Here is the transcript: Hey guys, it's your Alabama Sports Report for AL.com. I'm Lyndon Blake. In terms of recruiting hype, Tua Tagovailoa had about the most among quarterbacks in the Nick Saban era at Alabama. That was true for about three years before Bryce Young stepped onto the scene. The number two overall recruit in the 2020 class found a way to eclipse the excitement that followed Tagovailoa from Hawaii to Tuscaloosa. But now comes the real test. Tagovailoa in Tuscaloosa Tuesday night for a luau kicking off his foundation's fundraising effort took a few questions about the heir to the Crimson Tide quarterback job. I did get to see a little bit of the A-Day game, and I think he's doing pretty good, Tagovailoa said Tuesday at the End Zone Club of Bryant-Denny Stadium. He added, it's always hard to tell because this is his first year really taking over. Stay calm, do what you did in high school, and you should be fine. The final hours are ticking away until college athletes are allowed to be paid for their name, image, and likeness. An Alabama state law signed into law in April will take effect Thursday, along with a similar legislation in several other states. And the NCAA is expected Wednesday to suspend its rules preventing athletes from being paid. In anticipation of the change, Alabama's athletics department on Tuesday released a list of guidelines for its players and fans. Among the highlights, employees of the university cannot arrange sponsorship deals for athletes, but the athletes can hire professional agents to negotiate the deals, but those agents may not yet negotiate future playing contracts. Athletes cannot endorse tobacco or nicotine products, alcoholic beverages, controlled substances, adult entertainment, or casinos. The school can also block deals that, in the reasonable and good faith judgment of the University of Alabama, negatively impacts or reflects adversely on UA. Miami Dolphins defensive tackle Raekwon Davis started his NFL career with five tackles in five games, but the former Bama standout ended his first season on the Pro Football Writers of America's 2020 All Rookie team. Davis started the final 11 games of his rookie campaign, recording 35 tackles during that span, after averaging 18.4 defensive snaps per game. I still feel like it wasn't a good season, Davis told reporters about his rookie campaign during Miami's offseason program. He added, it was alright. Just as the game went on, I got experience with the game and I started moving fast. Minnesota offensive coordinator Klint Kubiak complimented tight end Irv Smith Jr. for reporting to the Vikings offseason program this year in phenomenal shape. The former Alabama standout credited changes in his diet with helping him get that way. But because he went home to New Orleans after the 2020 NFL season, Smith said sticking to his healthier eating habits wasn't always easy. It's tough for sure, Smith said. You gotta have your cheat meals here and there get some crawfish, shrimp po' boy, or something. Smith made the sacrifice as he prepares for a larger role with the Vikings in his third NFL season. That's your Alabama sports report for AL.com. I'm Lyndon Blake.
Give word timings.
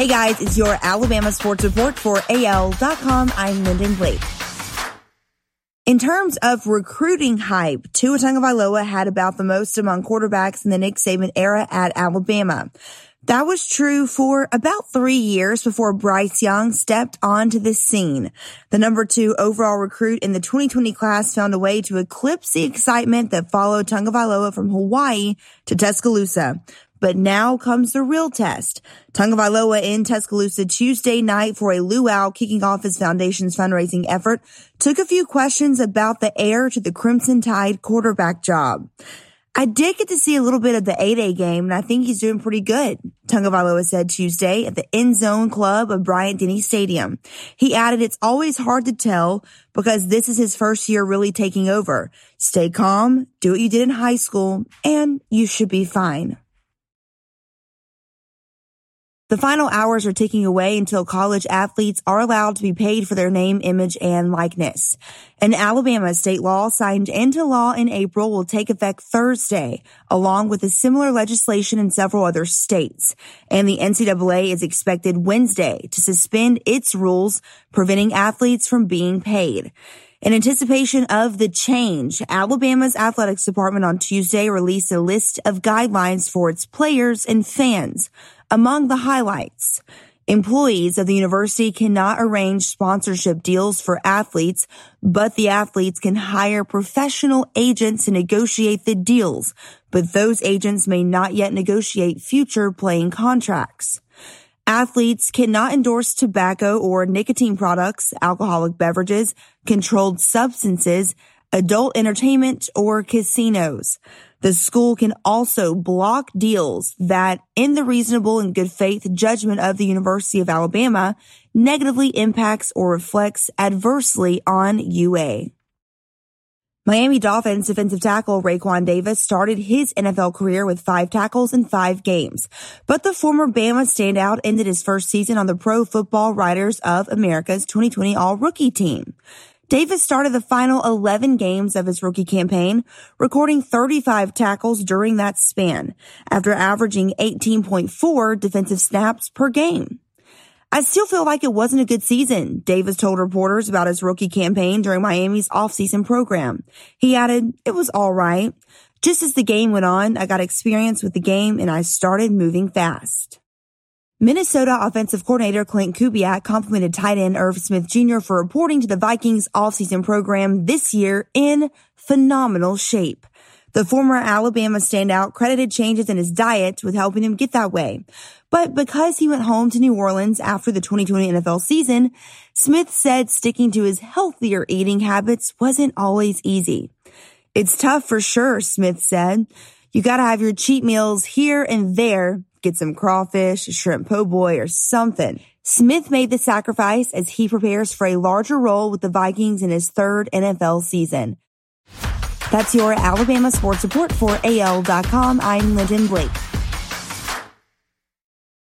Hey 0.00 0.06
guys, 0.06 0.40
it's 0.40 0.56
your 0.56 0.78
Alabama 0.80 1.30
Sports 1.30 1.62
Report 1.62 1.98
for 1.98 2.22
AL.com. 2.30 3.32
I'm 3.36 3.64
Lyndon 3.64 3.94
Blake. 3.96 4.22
In 5.84 5.98
terms 5.98 6.38
of 6.38 6.66
recruiting 6.66 7.36
hype, 7.36 7.86
Tua 7.92 8.16
Tagovailoa 8.16 8.86
had 8.86 9.08
about 9.08 9.36
the 9.36 9.44
most 9.44 9.76
among 9.76 10.02
quarterbacks 10.02 10.64
in 10.64 10.70
the 10.70 10.78
Nick 10.78 10.94
Saban 10.94 11.32
era 11.36 11.68
at 11.70 11.92
Alabama. 11.96 12.70
That 13.30 13.46
was 13.46 13.64
true 13.64 14.08
for 14.08 14.48
about 14.50 14.90
three 14.92 15.14
years 15.14 15.62
before 15.62 15.92
Bryce 15.92 16.42
Young 16.42 16.72
stepped 16.72 17.16
onto 17.22 17.60
the 17.60 17.74
scene. 17.74 18.32
The 18.70 18.78
number 18.78 19.04
two 19.04 19.36
overall 19.38 19.76
recruit 19.76 20.24
in 20.24 20.32
the 20.32 20.40
2020 20.40 20.92
class 20.92 21.32
found 21.32 21.54
a 21.54 21.58
way 21.60 21.80
to 21.82 21.98
eclipse 21.98 22.52
the 22.52 22.64
excitement 22.64 23.30
that 23.30 23.52
followed 23.52 23.86
Tagovailoa 23.86 24.52
from 24.52 24.70
Hawaii 24.70 25.36
to 25.66 25.76
Tuscaloosa. 25.76 26.60
But 26.98 27.14
now 27.14 27.56
comes 27.56 27.92
the 27.92 28.02
real 28.02 28.30
test. 28.30 28.82
Tagovailoa 29.12 29.80
in 29.80 30.02
Tuscaloosa 30.02 30.64
Tuesday 30.64 31.22
night 31.22 31.56
for 31.56 31.70
a 31.70 31.78
luau 31.78 32.30
kicking 32.30 32.64
off 32.64 32.82
his 32.82 32.98
foundation's 32.98 33.56
fundraising 33.56 34.06
effort 34.08 34.40
took 34.80 34.98
a 34.98 35.06
few 35.06 35.24
questions 35.24 35.78
about 35.78 36.18
the 36.18 36.32
heir 36.36 36.68
to 36.68 36.80
the 36.80 36.90
Crimson 36.90 37.40
Tide 37.40 37.80
quarterback 37.80 38.42
job. 38.42 38.88
I 39.56 39.66
did 39.66 39.98
get 39.98 40.08
to 40.08 40.16
see 40.16 40.36
a 40.36 40.42
little 40.42 40.60
bit 40.60 40.76
of 40.76 40.84
the 40.84 40.96
A-Day 40.96 41.34
game, 41.34 41.64
and 41.64 41.74
I 41.74 41.80
think 41.80 42.06
he's 42.06 42.20
doing 42.20 42.38
pretty 42.38 42.60
good, 42.60 42.98
Tagovailoa 43.26 43.84
said 43.84 44.08
Tuesday 44.08 44.64
at 44.64 44.76
the 44.76 44.84
End 44.94 45.16
Zone 45.16 45.50
Club 45.50 45.90
of 45.90 46.04
Bryant-Denny 46.04 46.60
Stadium. 46.60 47.18
He 47.56 47.74
added, 47.74 48.00
it's 48.00 48.18
always 48.22 48.56
hard 48.56 48.84
to 48.84 48.92
tell 48.92 49.44
because 49.72 50.06
this 50.06 50.28
is 50.28 50.38
his 50.38 50.54
first 50.54 50.88
year 50.88 51.04
really 51.04 51.32
taking 51.32 51.68
over. 51.68 52.12
Stay 52.38 52.70
calm, 52.70 53.26
do 53.40 53.50
what 53.50 53.60
you 53.60 53.68
did 53.68 53.82
in 53.82 53.90
high 53.90 54.16
school, 54.16 54.64
and 54.84 55.20
you 55.30 55.46
should 55.46 55.68
be 55.68 55.84
fine. 55.84 56.36
The 59.30 59.38
final 59.38 59.68
hours 59.68 60.06
are 60.06 60.12
ticking 60.12 60.44
away 60.44 60.76
until 60.76 61.04
college 61.04 61.46
athletes 61.48 62.02
are 62.04 62.18
allowed 62.18 62.56
to 62.56 62.62
be 62.62 62.72
paid 62.72 63.06
for 63.06 63.14
their 63.14 63.30
name, 63.30 63.60
image, 63.62 63.96
and 64.00 64.32
likeness. 64.32 64.98
An 65.40 65.54
Alabama 65.54 66.14
state 66.14 66.40
law 66.40 66.68
signed 66.68 67.08
into 67.08 67.44
law 67.44 67.72
in 67.72 67.88
April 67.88 68.32
will 68.32 68.44
take 68.44 68.70
effect 68.70 69.02
Thursday, 69.02 69.84
along 70.10 70.48
with 70.48 70.64
a 70.64 70.68
similar 70.68 71.12
legislation 71.12 71.78
in 71.78 71.92
several 71.92 72.24
other 72.24 72.44
states. 72.44 73.14
And 73.48 73.68
the 73.68 73.78
NCAA 73.78 74.52
is 74.52 74.64
expected 74.64 75.18
Wednesday 75.18 75.86
to 75.92 76.00
suspend 76.00 76.60
its 76.66 76.96
rules 76.96 77.40
preventing 77.70 78.12
athletes 78.12 78.66
from 78.66 78.86
being 78.86 79.20
paid. 79.20 79.70
In 80.20 80.34
anticipation 80.34 81.04
of 81.04 81.38
the 81.38 81.48
change, 81.48 82.20
Alabama's 82.28 82.96
athletics 82.96 83.44
department 83.44 83.84
on 83.86 83.98
Tuesday 83.98 84.50
released 84.50 84.90
a 84.92 85.00
list 85.00 85.38
of 85.46 85.62
guidelines 85.62 86.28
for 86.28 86.50
its 86.50 86.66
players 86.66 87.24
and 87.24 87.46
fans. 87.46 88.10
Among 88.52 88.88
the 88.88 88.96
highlights, 88.96 89.80
employees 90.26 90.98
of 90.98 91.06
the 91.06 91.14
university 91.14 91.70
cannot 91.70 92.16
arrange 92.20 92.66
sponsorship 92.66 93.44
deals 93.44 93.80
for 93.80 94.00
athletes, 94.04 94.66
but 95.00 95.36
the 95.36 95.48
athletes 95.48 96.00
can 96.00 96.16
hire 96.16 96.64
professional 96.64 97.48
agents 97.54 98.06
to 98.06 98.10
negotiate 98.10 98.86
the 98.86 98.96
deals, 98.96 99.54
but 99.92 100.12
those 100.12 100.42
agents 100.42 100.88
may 100.88 101.04
not 101.04 101.34
yet 101.34 101.52
negotiate 101.52 102.20
future 102.20 102.72
playing 102.72 103.12
contracts. 103.12 104.00
Athletes 104.66 105.30
cannot 105.30 105.72
endorse 105.72 106.12
tobacco 106.12 106.76
or 106.76 107.06
nicotine 107.06 107.56
products, 107.56 108.12
alcoholic 108.20 108.76
beverages, 108.76 109.32
controlled 109.64 110.20
substances, 110.20 111.14
adult 111.52 111.96
entertainment, 111.96 112.68
or 112.74 113.04
casinos. 113.04 114.00
The 114.40 114.54
school 114.54 114.96
can 114.96 115.12
also 115.24 115.74
block 115.74 116.30
deals 116.36 116.94
that, 116.98 117.40
in 117.54 117.74
the 117.74 117.84
reasonable 117.84 118.40
and 118.40 118.54
good 118.54 118.72
faith 118.72 119.06
judgment 119.12 119.60
of 119.60 119.76
the 119.76 119.84
University 119.84 120.40
of 120.40 120.48
Alabama, 120.48 121.14
negatively 121.52 122.08
impacts 122.08 122.72
or 122.74 122.90
reflects 122.90 123.50
adversely 123.58 124.40
on 124.46 124.78
UA. 124.78 125.50
Miami 126.86 127.18
Dolphins 127.18 127.66
defensive 127.66 128.00
tackle 128.00 128.42
Raekwon 128.42 128.86
Davis 128.86 129.20
started 129.20 129.58
his 129.58 129.92
NFL 129.92 130.34
career 130.34 130.64
with 130.64 130.80
five 130.80 131.10
tackles 131.10 131.52
in 131.52 131.66
five 131.66 132.02
games, 132.02 132.48
but 132.86 133.02
the 133.02 133.12
former 133.12 133.46
Bama 133.46 133.82
standout 133.82 134.40
ended 134.42 134.66
his 134.66 134.82
first 134.82 135.10
season 135.10 135.36
on 135.36 135.46
the 135.46 135.54
Pro 135.54 135.84
Football 135.84 136.32
Writers 136.32 136.80
of 136.80 137.06
America's 137.08 137.66
2020 137.66 138.16
All 138.16 138.38
Rookie 138.38 138.70
team. 138.70 139.14
Davis 139.70 140.02
started 140.02 140.32
the 140.32 140.40
final 140.40 140.82
11 140.82 141.36
games 141.36 141.76
of 141.76 141.86
his 141.86 142.02
rookie 142.02 142.24
campaign, 142.24 142.84
recording 143.18 143.62
35 143.62 144.34
tackles 144.34 144.82
during 144.82 145.14
that 145.16 145.38
span, 145.38 145.94
after 146.28 146.52
averaging 146.52 147.14
18.4 147.20 148.40
defensive 148.40 148.80
snaps 148.80 149.28
per 149.28 149.48
game. 149.48 150.00
I 150.72 150.80
still 150.80 151.06
feel 151.06 151.24
like 151.24 151.44
it 151.44 151.54
wasn't 151.54 151.82
a 151.82 151.84
good 151.84 152.02
season, 152.02 152.62
Davis 152.64 152.96
told 152.96 153.20
reporters 153.20 153.68
about 153.68 153.86
his 153.86 154.02
rookie 154.02 154.28
campaign 154.28 154.82
during 154.82 155.02
Miami's 155.02 155.48
offseason 155.50 156.04
program. 156.04 156.64
He 156.98 157.14
added, 157.14 157.54
it 157.64 157.70
was 157.70 157.90
alright. 157.90 158.52
Just 159.02 159.22
as 159.22 159.34
the 159.34 159.44
game 159.44 159.70
went 159.70 159.84
on, 159.84 160.16
I 160.16 160.26
got 160.26 160.40
experience 160.40 161.00
with 161.00 161.12
the 161.12 161.20
game 161.20 161.60
and 161.60 161.70
I 161.70 161.82
started 161.82 162.32
moving 162.32 162.68
fast. 162.68 163.38
Minnesota 164.22 164.76
offensive 164.78 165.24
coordinator 165.24 165.64
Klint 165.64 165.94
Kubiak 165.94 166.44
complimented 166.44 166.92
tight 166.92 167.16
end 167.16 167.38
Irv 167.38 167.56
Smith 167.56 167.88
Jr. 167.88 168.20
for 168.20 168.36
reporting 168.36 168.82
to 168.82 168.86
the 168.86 168.98
Vikings 168.98 169.48
offseason 169.54 170.04
program 170.04 170.66
this 170.66 170.92
year 170.92 171.30
in 171.32 171.70
phenomenal 171.96 172.76
shape. 172.76 173.26
The 173.72 173.82
former 173.82 174.16
Alabama 174.16 174.76
standout 174.76 175.32
credited 175.32 175.70
changes 175.70 176.10
in 176.10 176.18
his 176.18 176.30
diet 176.30 176.84
with 176.84 176.94
helping 176.94 177.24
him 177.24 177.34
get 177.34 177.52
that 177.52 177.72
way. 177.72 178.04
But 178.50 178.74
because 178.74 179.16
he 179.16 179.26
went 179.26 179.44
home 179.44 179.70
to 179.70 179.78
New 179.78 179.94
Orleans 179.94 180.38
after 180.38 180.70
the 180.70 180.82
2020 180.82 181.32
NFL 181.32 181.62
season, 181.62 182.10
Smith 182.52 182.90
said 182.90 183.30
sticking 183.30 183.70
to 183.70 183.84
his 183.84 184.00
healthier 184.00 184.66
eating 184.68 185.00
habits 185.00 185.54
wasn't 185.58 185.94
always 185.96 186.42
easy. 186.44 186.90
It's 187.54 187.78
tough 187.78 188.04
for 188.04 188.20
sure, 188.20 188.60
Smith 188.60 189.00
said. 189.00 189.46
You 189.92 190.02
gotta 190.02 190.24
have 190.24 190.42
your 190.42 190.52
cheat 190.52 190.84
meals 190.84 191.24
here 191.24 191.62
and 191.62 191.96
there 191.96 192.42
get 192.62 192.76
some 192.76 192.94
crawfish, 192.94 193.64
shrimp 193.64 194.08
po' 194.08 194.24
boy, 194.24 194.58
or 194.58 194.66
something. 194.66 195.40
Smith 195.62 196.10
made 196.10 196.30
the 196.30 196.38
sacrifice 196.38 197.12
as 197.12 197.28
he 197.28 197.48
prepares 197.48 197.92
for 197.92 198.06
a 198.06 198.16
larger 198.16 198.58
role 198.58 198.90
with 198.90 199.00
the 199.00 199.08
Vikings 199.08 199.62
in 199.62 199.70
his 199.70 199.90
third 199.90 200.28
NFL 200.32 200.82
season. 200.82 201.36
That's 202.50 202.74
your 202.74 202.92
Alabama 202.94 203.50
sports 203.50 203.84
report 203.84 204.12
for 204.12 204.38
AL.com. 204.42 205.40
I'm 205.40 205.76
Lyndon 205.76 206.06
Blake. 206.06 206.30